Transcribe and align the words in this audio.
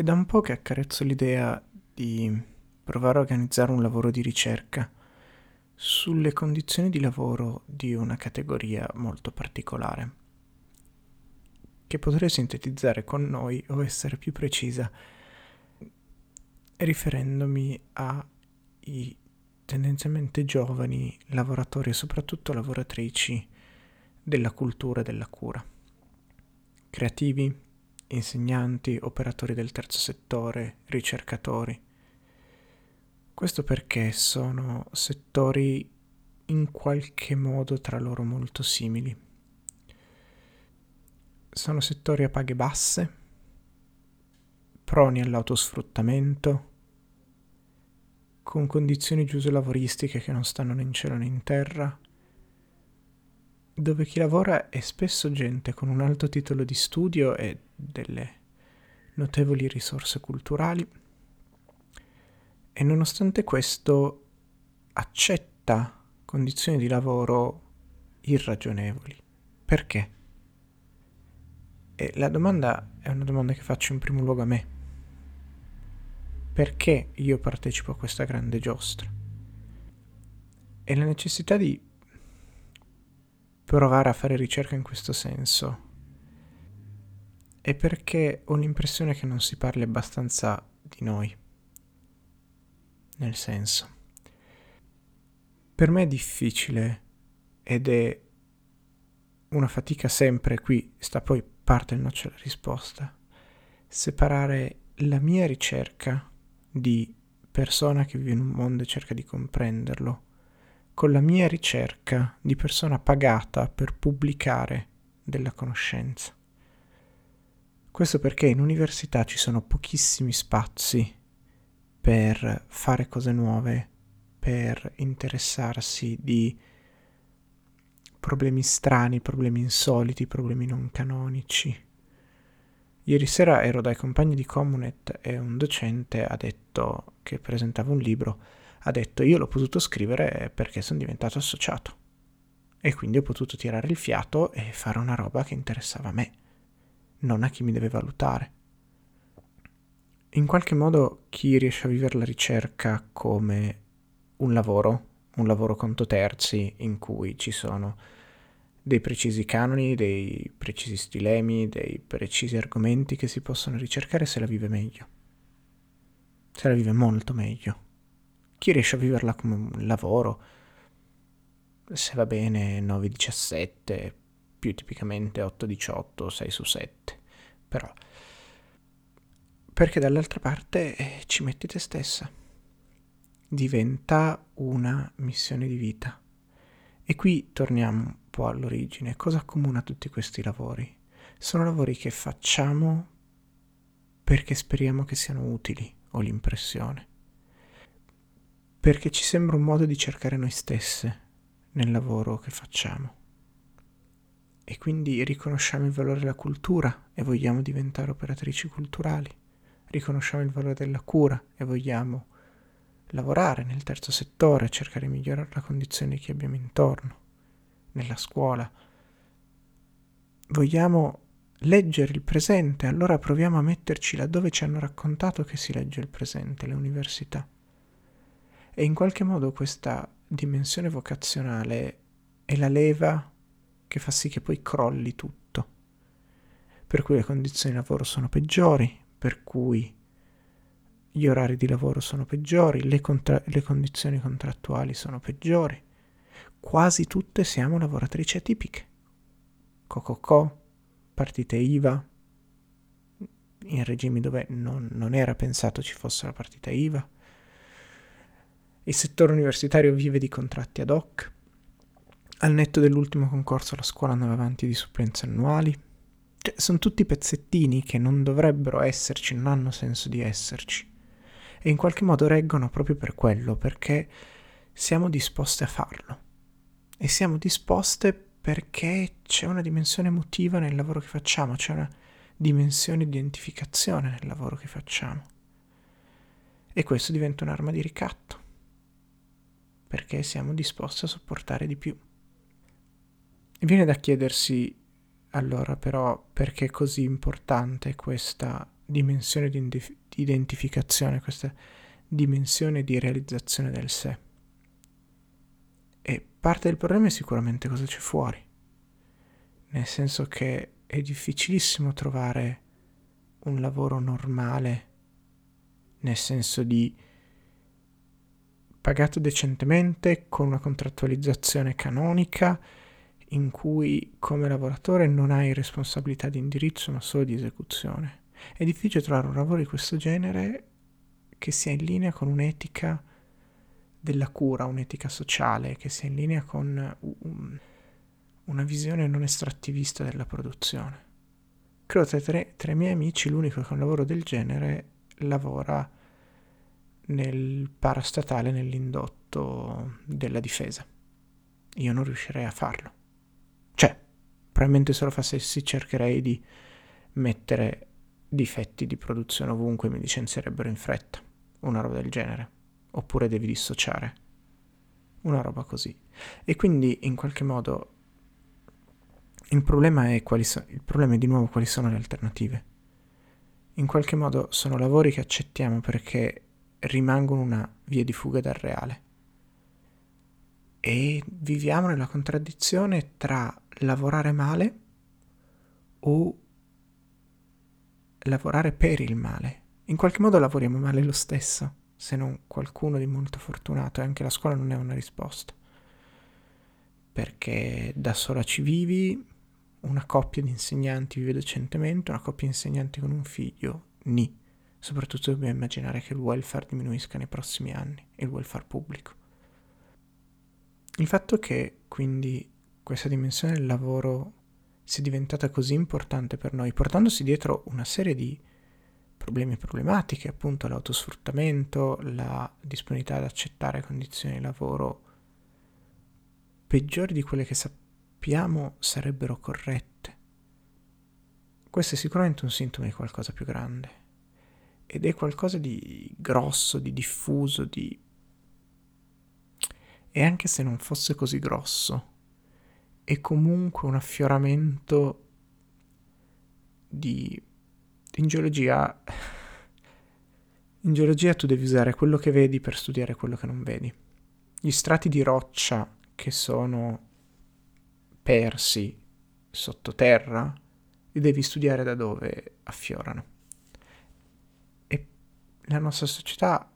È 0.00 0.02
da 0.02 0.14
un 0.14 0.24
po' 0.24 0.40
che 0.40 0.52
accarezzo 0.52 1.04
l'idea 1.04 1.62
di 1.92 2.34
provare 2.82 3.18
a 3.18 3.20
organizzare 3.20 3.70
un 3.70 3.82
lavoro 3.82 4.10
di 4.10 4.22
ricerca 4.22 4.90
sulle 5.74 6.32
condizioni 6.32 6.88
di 6.88 7.00
lavoro 7.00 7.64
di 7.66 7.92
una 7.92 8.16
categoria 8.16 8.88
molto 8.94 9.30
particolare, 9.30 10.10
che 11.86 11.98
potrei 11.98 12.30
sintetizzare 12.30 13.04
con 13.04 13.24
noi 13.24 13.62
o 13.68 13.84
essere 13.84 14.16
più 14.16 14.32
precisa 14.32 14.90
riferendomi 16.78 17.78
ai 17.92 19.14
tendenzialmente 19.66 20.46
giovani 20.46 21.14
lavoratori 21.26 21.90
e 21.90 21.92
soprattutto 21.92 22.54
lavoratrici 22.54 23.46
della 24.22 24.52
cultura 24.52 25.02
e 25.02 25.04
della 25.04 25.26
cura, 25.26 25.62
creativi, 26.88 27.68
insegnanti, 28.10 28.98
operatori 29.00 29.54
del 29.54 29.72
terzo 29.72 29.98
settore, 29.98 30.78
ricercatori. 30.86 31.80
Questo 33.32 33.62
perché 33.64 34.12
sono 34.12 34.86
settori 34.92 35.88
in 36.46 36.70
qualche 36.70 37.34
modo 37.34 37.80
tra 37.80 37.98
loro 37.98 38.22
molto 38.22 38.62
simili. 38.62 39.16
Sono 41.52 41.80
settori 41.80 42.24
a 42.24 42.28
paghe 42.28 42.54
basse, 42.54 43.14
proni 44.84 45.20
all'autosfruttamento, 45.20 46.68
con 48.42 48.66
condizioni 48.66 49.24
giuso 49.24 49.50
lavoristiche 49.50 50.20
che 50.20 50.32
non 50.32 50.44
stanno 50.44 50.74
né 50.74 50.82
in 50.82 50.92
cielo 50.92 51.16
né 51.16 51.26
in 51.26 51.42
terra, 51.42 51.98
dove 53.80 54.04
chi 54.04 54.18
lavora 54.18 54.68
è 54.68 54.80
spesso 54.80 55.30
gente 55.32 55.74
con 55.74 55.88
un 55.88 56.00
alto 56.00 56.28
titolo 56.28 56.64
di 56.64 56.74
studio 56.74 57.36
e 57.36 57.58
delle 57.74 58.38
notevoli 59.14 59.68
risorse 59.68 60.20
culturali 60.20 60.86
e 62.72 62.84
nonostante 62.84 63.44
questo 63.44 64.24
accetta 64.92 66.02
condizioni 66.24 66.78
di 66.78 66.88
lavoro 66.88 67.62
irragionevoli. 68.20 69.16
Perché? 69.64 70.10
E 71.94 72.12
la 72.14 72.28
domanda 72.28 72.92
è 73.00 73.10
una 73.10 73.24
domanda 73.24 73.52
che 73.52 73.60
faccio 73.60 73.92
in 73.92 73.98
primo 73.98 74.22
luogo 74.22 74.42
a 74.42 74.46
me. 74.46 74.66
Perché 76.52 77.10
io 77.14 77.38
partecipo 77.38 77.92
a 77.92 77.96
questa 77.96 78.24
grande 78.24 78.58
giostra? 78.58 79.08
E 80.84 80.96
la 80.96 81.04
necessità 81.04 81.56
di 81.56 81.88
provare 83.70 84.08
a 84.08 84.12
fare 84.12 84.34
ricerca 84.34 84.74
in 84.74 84.82
questo 84.82 85.12
senso 85.12 85.88
è 87.60 87.72
perché 87.72 88.42
ho 88.46 88.56
l'impressione 88.56 89.14
che 89.14 89.26
non 89.26 89.40
si 89.40 89.56
parli 89.56 89.82
abbastanza 89.82 90.68
di 90.82 91.04
noi. 91.04 91.32
Nel 93.18 93.36
senso, 93.36 93.88
per 95.72 95.88
me 95.92 96.02
è 96.02 96.06
difficile 96.08 97.02
ed 97.62 97.86
è 97.86 98.20
una 99.50 99.68
fatica 99.68 100.08
sempre, 100.08 100.58
qui 100.58 100.94
sta 100.98 101.20
poi 101.20 101.40
parte 101.62 101.94
il 101.94 102.00
noccio 102.00 102.28
della 102.28 102.40
risposta, 102.42 103.16
separare 103.86 104.78
la 104.94 105.20
mia 105.20 105.46
ricerca 105.46 106.28
di 106.68 107.14
persona 107.48 108.04
che 108.04 108.18
vive 108.18 108.32
in 108.32 108.40
un 108.40 108.48
mondo 108.48 108.82
e 108.82 108.86
cerca 108.86 109.14
di 109.14 109.22
comprenderlo 109.22 110.24
con 111.00 111.12
la 111.12 111.22
mia 111.22 111.48
ricerca 111.48 112.36
di 112.42 112.54
persona 112.56 112.98
pagata 112.98 113.70
per 113.70 113.96
pubblicare 113.98 114.88
della 115.24 115.50
conoscenza. 115.50 116.36
Questo 117.90 118.18
perché 118.18 118.48
in 118.48 118.60
università 118.60 119.24
ci 119.24 119.38
sono 119.38 119.62
pochissimi 119.62 120.30
spazi 120.30 121.10
per 121.98 122.66
fare 122.68 123.08
cose 123.08 123.32
nuove, 123.32 123.88
per 124.38 124.92
interessarsi 124.96 126.18
di 126.20 126.54
problemi 128.20 128.62
strani, 128.62 129.22
problemi 129.22 129.60
insoliti, 129.60 130.26
problemi 130.26 130.66
non 130.66 130.90
canonici. 130.92 131.74
Ieri 133.04 133.24
sera 133.24 133.64
ero 133.64 133.80
dai 133.80 133.96
compagni 133.96 134.34
di 134.34 134.44
Comunet 134.44 135.20
e 135.22 135.38
un 135.38 135.56
docente 135.56 136.26
ha 136.26 136.36
detto 136.36 137.14
che 137.22 137.38
presentava 137.38 137.90
un 137.90 138.00
libro 138.00 138.58
ha 138.82 138.90
detto 138.90 139.22
io 139.22 139.36
l'ho 139.36 139.48
potuto 139.48 139.78
scrivere 139.78 140.50
perché 140.54 140.80
sono 140.80 140.98
diventato 140.98 141.38
associato 141.38 141.98
e 142.80 142.94
quindi 142.94 143.18
ho 143.18 143.22
potuto 143.22 143.56
tirare 143.56 143.88
il 143.88 143.96
fiato 143.96 144.52
e 144.52 144.72
fare 144.72 144.98
una 144.98 145.14
roba 145.14 145.44
che 145.44 145.52
interessava 145.52 146.08
a 146.08 146.12
me, 146.12 146.32
non 147.20 147.42
a 147.42 147.50
chi 147.50 147.62
mi 147.62 147.72
deve 147.72 147.90
valutare. 147.90 148.52
In 150.30 150.46
qualche 150.46 150.74
modo 150.74 151.24
chi 151.28 151.58
riesce 151.58 151.86
a 151.86 151.90
vivere 151.90 152.16
la 152.16 152.24
ricerca 152.24 153.06
come 153.12 153.80
un 154.36 154.54
lavoro, 154.54 155.06
un 155.36 155.46
lavoro 155.46 155.74
conto 155.74 156.06
terzi 156.06 156.72
in 156.78 156.98
cui 156.98 157.36
ci 157.36 157.50
sono 157.50 157.98
dei 158.82 159.00
precisi 159.00 159.44
canoni, 159.44 159.94
dei 159.94 160.50
precisi 160.56 160.96
stilemi, 160.96 161.68
dei 161.68 162.02
precisi 162.04 162.56
argomenti 162.56 163.14
che 163.14 163.28
si 163.28 163.42
possono 163.42 163.76
ricercare 163.76 164.24
se 164.24 164.40
la 164.40 164.46
vive 164.46 164.68
meglio. 164.68 165.06
Se 166.52 166.68
la 166.68 166.74
vive 166.74 166.92
molto 166.92 167.34
meglio 167.34 167.88
chi 168.60 168.72
riesce 168.72 168.96
a 168.96 168.98
viverla 168.98 169.34
come 169.34 169.54
un 169.54 169.86
lavoro, 169.86 170.42
se 171.90 172.12
va 172.14 172.26
bene 172.26 172.78
9-17, 172.82 174.12
più 174.58 174.74
tipicamente 174.74 175.40
8-18, 175.40 176.26
6 176.26 176.50
su 176.50 176.64
7, 176.64 177.20
però 177.66 177.90
perché 179.72 179.98
dall'altra 179.98 180.40
parte 180.40 180.94
eh, 180.94 181.22
ci 181.24 181.42
metti 181.42 181.66
te 181.66 181.78
stessa. 181.78 182.30
Diventa 183.48 184.44
una 184.56 185.10
missione 185.16 185.66
di 185.66 185.76
vita. 185.76 186.20
E 187.02 187.14
qui 187.14 187.52
torniamo 187.54 188.02
un 188.02 188.16
po' 188.28 188.48
all'origine. 188.48 189.16
Cosa 189.16 189.38
accomuna 189.38 189.80
tutti 189.80 190.10
questi 190.10 190.42
lavori? 190.42 190.98
Sono 191.38 191.64
lavori 191.64 191.96
che 191.96 192.10
facciamo 192.10 193.08
perché 194.22 194.54
speriamo 194.54 195.04
che 195.04 195.16
siano 195.16 195.46
utili, 195.46 195.90
ho 196.10 196.20
l'impressione 196.20 197.08
perché 198.80 199.10
ci 199.10 199.22
sembra 199.22 199.56
un 199.56 199.62
modo 199.62 199.84
di 199.84 199.96
cercare 199.96 200.38
noi 200.38 200.50
stesse 200.50 201.20
nel 201.72 201.90
lavoro 201.90 202.38
che 202.38 202.50
facciamo. 202.50 203.14
E 204.64 204.78
quindi 204.78 205.22
riconosciamo 205.22 205.84
il 205.84 205.92
valore 205.92 206.20
della 206.20 206.34
cultura 206.34 207.10
e 207.12 207.22
vogliamo 207.22 207.60
diventare 207.60 208.10
operatrici 208.10 208.68
culturali, 208.68 209.30
riconosciamo 209.88 210.42
il 210.42 210.50
valore 210.50 210.74
della 210.74 211.00
cura 211.00 211.42
e 211.54 211.64
vogliamo 211.64 212.28
lavorare 213.08 213.64
nel 213.64 213.82
terzo 213.82 214.12
settore, 214.12 214.70
cercare 214.70 215.06
di 215.06 215.12
migliorare 215.12 215.50
la 215.52 215.60
condizione 215.60 216.14
di 216.14 216.20
chi 216.20 216.30
abbiamo 216.30 216.54
intorno, 216.54 217.16
nella 217.92 218.16
scuola. 218.16 218.70
Vogliamo 220.48 221.20
leggere 221.64 222.12
il 222.12 222.22
presente, 222.22 222.86
allora 222.86 223.18
proviamo 223.18 223.58
a 223.58 223.62
metterci 223.62 224.16
laddove 224.16 224.50
ci 224.50 224.64
hanno 224.64 224.78
raccontato 224.78 225.44
che 225.44 225.58
si 225.58 225.74
legge 225.74 226.00
il 226.00 226.08
presente, 226.08 226.66
le 226.66 226.74
università. 226.74 227.46
E 228.80 228.84
in 228.84 228.94
qualche 228.94 229.24
modo 229.24 229.52
questa 229.52 230.10
dimensione 230.26 230.88
vocazionale 230.88 231.98
è 232.46 232.56
la 232.56 232.70
leva 232.70 233.30
che 233.86 234.00
fa 234.00 234.10
sì 234.10 234.30
che 234.30 234.40
poi 234.40 234.62
crolli 234.62 235.14
tutto. 235.14 235.68
Per 236.86 237.02
cui 237.02 237.16
le 237.16 237.22
condizioni 237.22 237.74
di 237.74 237.80
lavoro 237.82 238.04
sono 238.04 238.30
peggiori, 238.30 238.90
per 239.18 239.42
cui 239.44 239.94
gli 241.12 241.26
orari 241.26 241.58
di 241.58 241.68
lavoro 241.68 242.00
sono 242.00 242.24
peggiori, 242.24 242.88
le, 242.88 243.02
contra- 243.02 243.42
le 243.44 243.62
condizioni 243.62 244.18
contrattuali 244.18 244.94
sono 244.94 245.20
peggiori. 245.20 245.78
Quasi 246.58 247.04
tutte 247.04 247.44
siamo 247.44 247.76
lavoratrici 247.76 248.38
atipiche. 248.38 248.86
Cococò, 249.86 250.58
partite 251.12 251.56
IVA, 251.56 252.02
in 253.64 253.84
regimi 253.84 254.20
dove 254.20 254.46
non, 254.48 254.88
non 254.92 255.12
era 255.12 255.34
pensato 255.34 255.82
ci 255.82 255.92
fosse 255.92 256.24
la 256.24 256.32
partita 256.32 256.70
IVA 256.70 257.06
il 258.84 258.94
settore 258.94 259.32
universitario 259.32 259.92
vive 259.92 260.18
di 260.18 260.28
contratti 260.28 260.80
ad 260.80 260.88
hoc. 260.88 261.30
Al 262.38 262.52
netto 262.52 262.80
dell'ultimo 262.80 263.28
concorso 263.28 263.76
la 263.76 263.82
scuola 263.82 264.14
andava 264.14 264.32
avanti 264.32 264.66
di 264.66 264.72
supplenze 264.72 265.26
annuali. 265.26 265.78
Cioè, 266.38 266.54
sono 266.56 266.78
tutti 266.78 267.04
pezzettini 267.04 267.82
che 267.82 267.98
non 267.98 268.22
dovrebbero 268.22 268.80
esserci, 268.80 269.34
non 269.34 269.48
hanno 269.48 269.70
senso 269.70 270.08
di 270.08 270.20
esserci. 270.22 270.90
E 271.60 271.68
in 271.68 271.76
qualche 271.76 272.04
modo 272.04 272.26
reggono 272.26 272.70
proprio 272.70 272.96
per 272.96 273.14
quello, 273.14 273.54
perché 273.56 274.08
siamo 274.72 275.10
disposte 275.10 275.64
a 275.64 275.66
farlo. 275.66 276.18
E 276.96 277.06
siamo 277.06 277.36
disposte 277.36 278.14
perché 278.40 279.16
c'è 279.22 279.44
una 279.44 279.60
dimensione 279.60 280.08
emotiva 280.08 280.58
nel 280.58 280.74
lavoro 280.74 281.00
che 281.00 281.06
facciamo, 281.06 281.54
c'è 281.54 281.72
una 281.72 281.88
dimensione 282.34 283.06
di 283.06 283.18
identificazione 283.18 284.08
nel 284.08 284.26
lavoro 284.26 284.56
che 284.56 284.66
facciamo. 284.66 285.22
E 286.72 286.82
questo 286.82 287.12
diventa 287.12 287.44
un'arma 287.44 287.70
di 287.70 287.82
ricatto 287.82 288.39
perché 289.90 290.22
siamo 290.22 290.54
disposti 290.54 291.04
a 291.04 291.08
sopportare 291.08 291.66
di 291.66 291.74
più. 291.74 291.98
Viene 293.58 293.84
da 293.84 293.94
chiedersi 293.94 294.72
allora 295.30 295.76
però 295.76 296.28
perché 296.32 296.66
è 296.66 296.70
così 296.70 297.02
importante 297.02 297.96
questa 297.96 298.70
dimensione 298.86 299.48
di, 299.48 299.58
indif- 299.58 299.96
di 300.08 300.22
identificazione, 300.22 301.20
questa 301.20 301.52
dimensione 302.06 302.84
di 302.84 303.00
realizzazione 303.00 303.72
del 303.72 303.90
sé. 303.90 304.16
E 306.02 306.24
parte 306.38 306.68
del 306.68 306.76
problema 306.76 307.06
è 307.06 307.10
sicuramente 307.10 307.68
cosa 307.68 307.84
c'è 307.84 307.98
fuori, 307.98 308.40
nel 309.70 309.86
senso 309.86 310.24
che 310.26 310.70
è 310.86 311.02
difficilissimo 311.02 311.92
trovare 311.94 312.60
un 313.40 313.60
lavoro 313.60 313.98
normale, 313.98 314.86
nel 316.02 316.16
senso 316.16 316.62
di 316.62 316.96
pagato 318.80 319.20
decentemente 319.20 320.26
con 320.28 320.46
una 320.46 320.58
contrattualizzazione 320.58 321.74
canonica 321.74 322.58
in 323.32 323.50
cui 323.50 324.14
come 324.18 324.48
lavoratore 324.48 325.06
non 325.06 325.30
hai 325.30 325.52
responsabilità 325.52 326.28
di 326.28 326.38
indirizzo 326.38 326.90
ma 326.90 327.00
solo 327.00 327.24
di 327.24 327.34
esecuzione. 327.34 328.18
È 328.56 328.64
difficile 328.64 329.02
trovare 329.02 329.26
un 329.26 329.34
lavoro 329.34 329.58
di 329.58 329.66
questo 329.66 329.96
genere 329.96 330.64
che 331.38 331.52
sia 331.52 331.72
in 331.72 331.84
linea 331.84 332.12
con 332.12 332.28
un'etica 332.28 333.02
della 334.00 334.28
cura, 334.28 334.64
un'etica 334.64 335.08
sociale, 335.08 335.76
che 335.76 335.88
sia 335.90 336.08
in 336.08 336.14
linea 336.14 336.42
con 336.42 336.96
un, 337.00 337.58
una 338.44 338.62
visione 338.62 339.06
non 339.06 339.22
estrattivista 339.22 340.04
della 340.04 340.24
produzione. 340.24 341.08
Credo 341.86 342.06
tra, 342.06 342.44
tra 342.56 342.72
i 342.72 342.74
miei 342.74 342.92
amici 342.92 343.28
l'unico 343.28 343.60
che 343.62 343.72
un 343.72 343.78
lavoro 343.78 344.04
del 344.04 344.22
genere 344.22 344.88
lavora 345.18 345.88
nel 347.10 347.70
parastatale, 347.76 348.50
nell'indotto 348.50 349.98
della 350.04 350.40
difesa. 350.40 350.84
Io 351.76 351.92
non 351.92 352.04
riuscirei 352.04 352.44
a 352.44 352.50
farlo. 352.50 352.92
Cioè, 353.74 353.98
probabilmente 354.50 354.92
se 354.92 355.04
lo 355.04 355.10
facessi 355.10 355.64
cercherei 355.64 356.20
di 356.20 356.42
mettere 357.14 357.86
difetti 358.28 358.86
di 358.86 358.96
produzione 358.96 359.50
ovunque 359.50 359.88
mi 359.88 359.98
licenzierebbero 360.00 360.68
in 360.68 360.76
fretta, 360.76 361.20
una 361.60 361.80
roba 361.80 362.00
del 362.00 362.10
genere, 362.10 362.50
oppure 362.92 363.28
devi 363.28 363.46
dissociare, 363.46 364.14
una 365.22 365.40
roba 365.40 365.64
così. 365.64 365.96
E 366.44 366.56
quindi 366.56 367.00
in 367.02 367.16
qualche 367.16 367.44
modo 367.44 367.94
il 369.50 369.62
problema 369.62 370.14
è, 370.14 370.22
so- 370.42 370.64
il 370.68 370.82
problema 370.84 371.14
è 371.14 371.18
di 371.18 371.26
nuovo 371.26 371.46
quali 371.46 371.66
sono 371.66 371.88
le 371.88 371.96
alternative. 371.96 372.64
In 373.74 373.86
qualche 373.86 374.14
modo 374.14 374.48
sono 374.50 374.76
lavori 374.76 375.10
che 375.10 375.20
accettiamo 375.20 375.80
perché 375.80 376.49
rimangono 376.80 377.42
una 377.42 377.74
via 377.84 378.04
di 378.04 378.12
fuga 378.12 378.40
dal 378.40 378.54
reale. 378.54 379.02
E 380.80 381.22
viviamo 381.26 381.88
nella 381.88 382.06
contraddizione 382.06 383.12
tra 383.16 383.54
lavorare 383.80 384.32
male 384.32 384.78
o 386.00 386.38
lavorare 388.20 388.72
per 388.72 389.00
il 389.00 389.14
male. 389.14 389.58
In 389.86 389.96
qualche 389.96 390.20
modo 390.20 390.38
lavoriamo 390.38 390.78
male 390.78 391.02
lo 391.02 391.12
stesso, 391.12 391.74
se 391.96 392.16
non 392.16 392.40
qualcuno 392.46 392.98
di 392.98 393.06
molto 393.06 393.38
fortunato, 393.38 394.00
e 394.00 394.04
anche 394.04 394.22
la 394.22 394.30
scuola 394.30 394.56
non 394.56 394.70
è 394.70 394.76
una 394.76 394.94
risposta. 394.94 395.52
Perché 397.12 397.92
da 397.96 398.14
sola 398.14 398.42
ci 398.42 398.62
vivi, 398.62 399.26
una 399.80 400.04
coppia 400.06 400.42
di 400.42 400.50
insegnanti 400.50 401.18
vive 401.18 401.32
decentemente, 401.32 402.10
una 402.10 402.20
coppia 402.20 402.48
di 402.48 402.54
insegnanti 402.54 403.00
con 403.00 403.10
un 403.10 403.24
figlio, 403.24 403.86
ni. 404.04 404.38
Soprattutto 404.82 405.30
dobbiamo 405.30 405.54
immaginare 405.54 406.00
che 406.00 406.14
il 406.14 406.18
welfare 406.18 406.66
diminuisca 406.70 407.18
nei 407.18 407.26
prossimi 407.26 407.70
anni, 407.72 408.02
il 408.16 408.28
welfare 408.28 408.64
pubblico. 408.66 409.12
Il 410.96 411.06
fatto 411.06 411.38
che 411.38 411.80
quindi 411.86 412.50
questa 412.82 413.08
dimensione 413.08 413.52
del 413.52 413.66
lavoro 413.66 414.32
sia 414.82 415.02
diventata 415.02 415.50
così 415.50 415.74
importante 415.74 416.38
per 416.38 416.54
noi, 416.54 416.72
portandosi 416.72 417.22
dietro 417.22 417.62
una 417.66 417.84
serie 417.84 418.14
di 418.14 418.40
problemi 419.18 419.52
e 419.52 419.58
problematiche, 419.58 420.28
appunto 420.28 420.66
l'autosfruttamento, 420.66 421.98
la 422.00 422.50
disponibilità 422.58 423.16
ad 423.16 423.24
accettare 423.24 423.82
condizioni 423.82 424.36
di 424.36 424.40
lavoro 424.40 425.02
peggiori 426.66 427.12
di 427.12 427.22
quelle 427.22 427.44
che 427.44 427.54
sappiamo 427.54 428.76
sarebbero 428.78 429.38
corrette. 429.38 430.16
Questo 431.68 431.96
è 431.96 431.98
sicuramente 431.98 432.44
un 432.46 432.50
sintomo 432.50 432.86
di 432.86 432.92
qualcosa 432.92 433.32
più 433.32 433.44
grande 433.44 433.99
ed 434.92 435.06
è 435.06 435.14
qualcosa 435.14 435.56
di 435.56 436.12
grosso, 436.18 436.80
di 436.80 436.92
diffuso, 436.92 437.64
di... 437.64 437.96
E 440.10 440.22
anche 440.24 440.48
se 440.48 440.64
non 440.64 440.78
fosse 440.78 441.14
così 441.14 441.38
grosso, 441.38 442.08
è 443.04 443.20
comunque 443.20 443.86
un 443.86 443.94
affioramento 443.94 445.28
di... 446.88 447.40
In 448.16 448.26
geologia... 448.26 449.00
In 450.80 450.92
geologia 450.92 451.34
tu 451.34 451.46
devi 451.46 451.62
usare 451.62 451.94
quello 451.94 452.16
che 452.16 452.32
vedi 452.32 452.58
per 452.58 452.76
studiare 452.76 453.14
quello 453.14 453.36
che 453.36 453.46
non 453.46 453.62
vedi. 453.62 453.94
Gli 454.60 454.72
strati 454.72 455.08
di 455.08 455.22
roccia 455.22 455.88
che 456.16 456.32
sono 456.32 457.08
persi 458.20 459.00
sottoterra 459.48 460.52
li 461.12 461.20
devi 461.20 461.42
studiare 461.42 461.84
da 461.84 461.94
dove 461.94 462.56
affiorano 462.64 463.38
la 465.70 465.78
nostra 465.78 466.06
società 466.06 466.68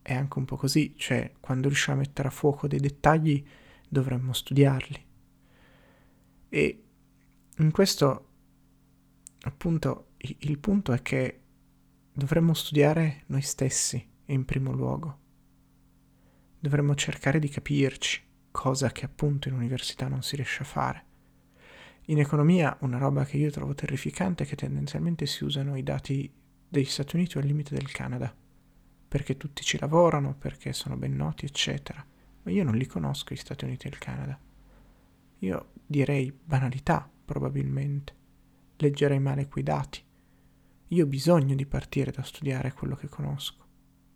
è 0.00 0.14
anche 0.14 0.38
un 0.38 0.46
po' 0.46 0.56
così, 0.56 0.94
cioè 0.96 1.32
quando 1.40 1.68
riusciamo 1.68 1.98
a 1.98 2.00
mettere 2.00 2.28
a 2.28 2.30
fuoco 2.30 2.66
dei 2.66 2.80
dettagli 2.80 3.44
dovremmo 3.86 4.32
studiarli. 4.32 5.06
E 6.48 6.84
in 7.58 7.70
questo 7.70 8.28
appunto 9.42 10.12
il 10.16 10.58
punto 10.58 10.92
è 10.92 11.02
che 11.02 11.40
dovremmo 12.12 12.54
studiare 12.54 13.24
noi 13.26 13.42
stessi 13.42 14.04
in 14.26 14.44
primo 14.46 14.72
luogo. 14.72 15.18
Dovremmo 16.58 16.94
cercare 16.94 17.38
di 17.38 17.48
capirci, 17.48 18.22
cosa 18.50 18.90
che 18.90 19.04
appunto 19.04 19.48
in 19.48 19.54
università 19.54 20.08
non 20.08 20.22
si 20.22 20.36
riesce 20.36 20.62
a 20.62 20.66
fare. 20.66 21.04
In 22.06 22.18
economia 22.18 22.76
una 22.80 22.98
roba 22.98 23.24
che 23.24 23.36
io 23.36 23.50
trovo 23.50 23.74
terrificante 23.74 24.44
è 24.44 24.46
che 24.46 24.56
tendenzialmente 24.56 25.26
si 25.26 25.44
usano 25.44 25.76
i 25.76 25.82
dati 25.82 26.32
degli 26.70 26.84
Stati 26.84 27.16
Uniti 27.16 27.36
o 27.36 27.40
al 27.40 27.46
limite 27.46 27.74
del 27.74 27.90
Canada, 27.90 28.32
perché 29.08 29.36
tutti 29.36 29.64
ci 29.64 29.76
lavorano, 29.78 30.36
perché 30.36 30.72
sono 30.72 30.96
ben 30.96 31.16
noti, 31.16 31.44
eccetera. 31.44 32.02
Ma 32.42 32.50
io 32.52 32.62
non 32.62 32.76
li 32.76 32.86
conosco 32.86 33.34
gli 33.34 33.38
Stati 33.38 33.64
Uniti 33.64 33.86
e 33.86 33.90
il 33.90 33.98
Canada. 33.98 34.38
Io 35.40 35.72
direi 35.84 36.32
banalità, 36.32 37.10
probabilmente. 37.24 38.14
Leggerei 38.76 39.18
male 39.18 39.48
quei 39.48 39.64
dati. 39.64 40.00
Io 40.88 41.04
ho 41.04 41.08
bisogno 41.08 41.56
di 41.56 41.66
partire 41.66 42.12
da 42.12 42.22
studiare 42.22 42.72
quello 42.72 42.94
che 42.94 43.08
conosco, 43.08 43.66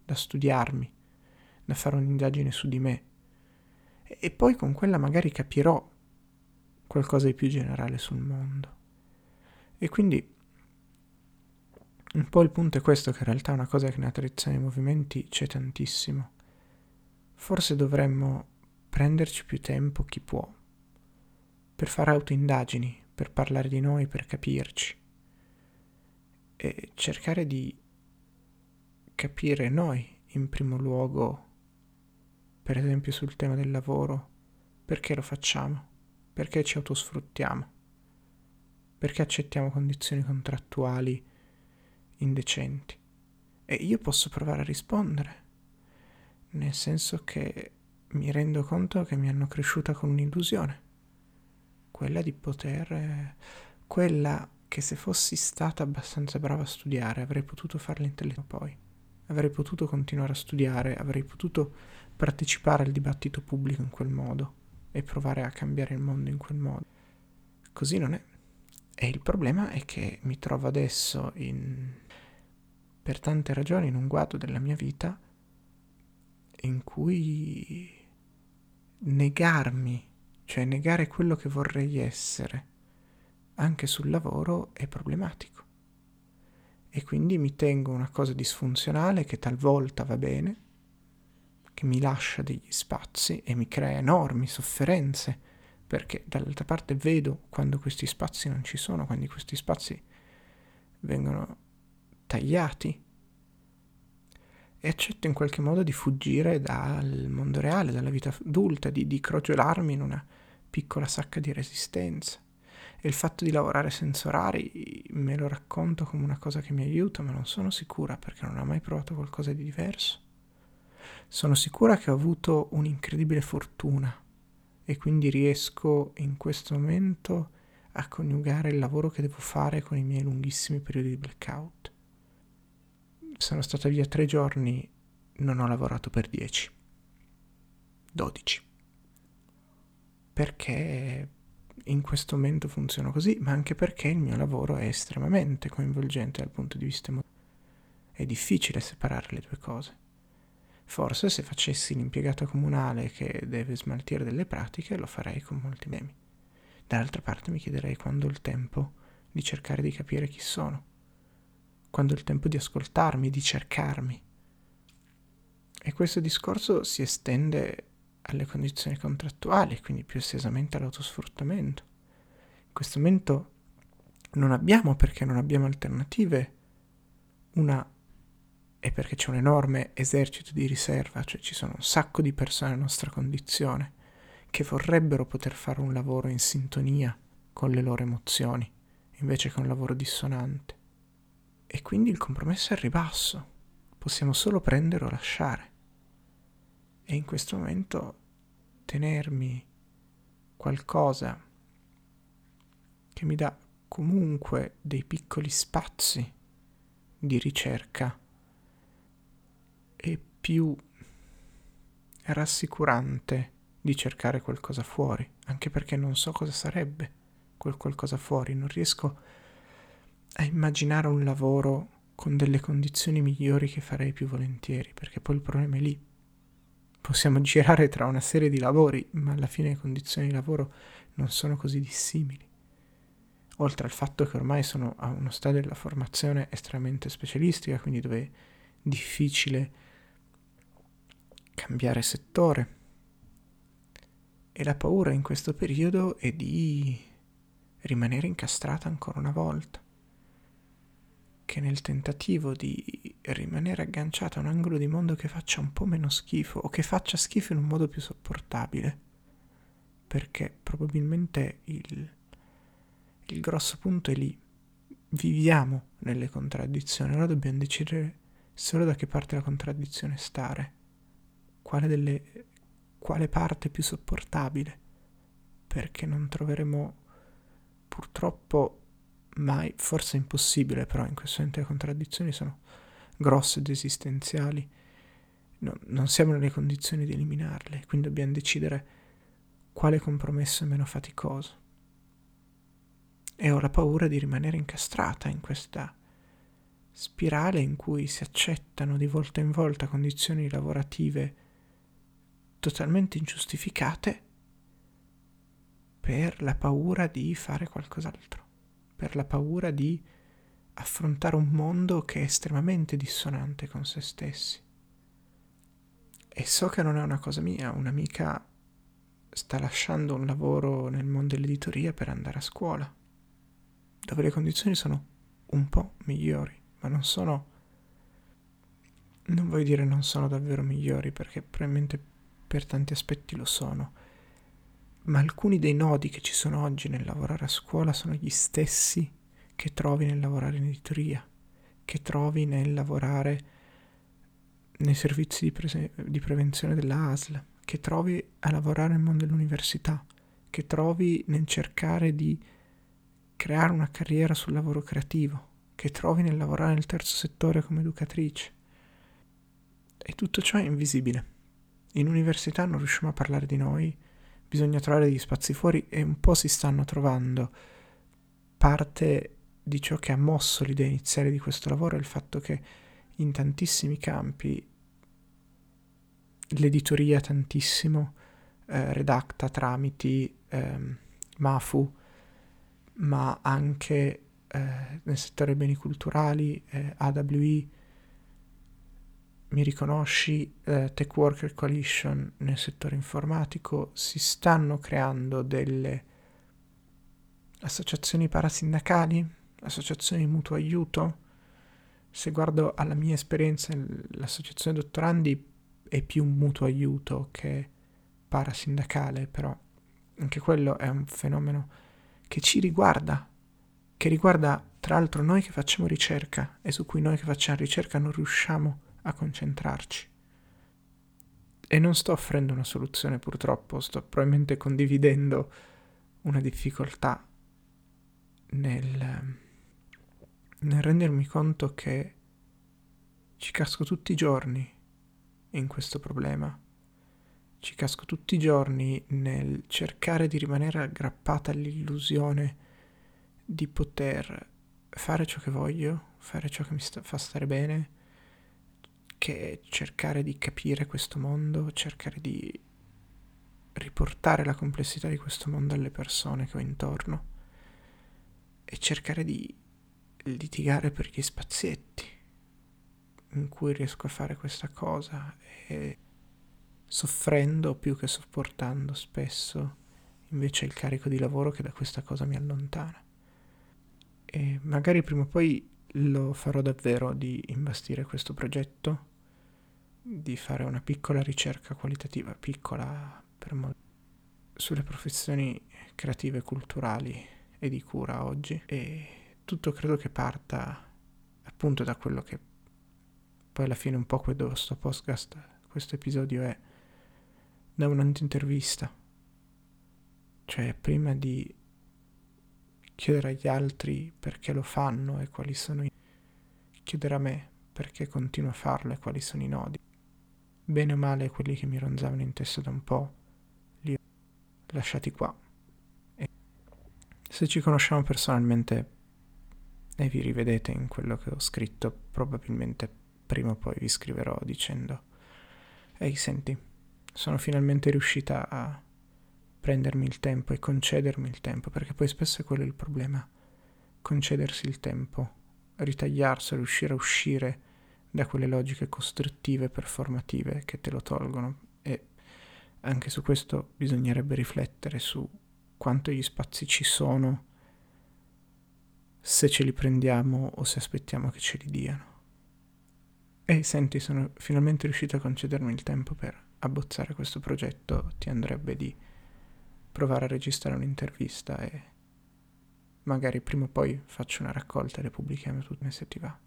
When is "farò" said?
476.34-476.60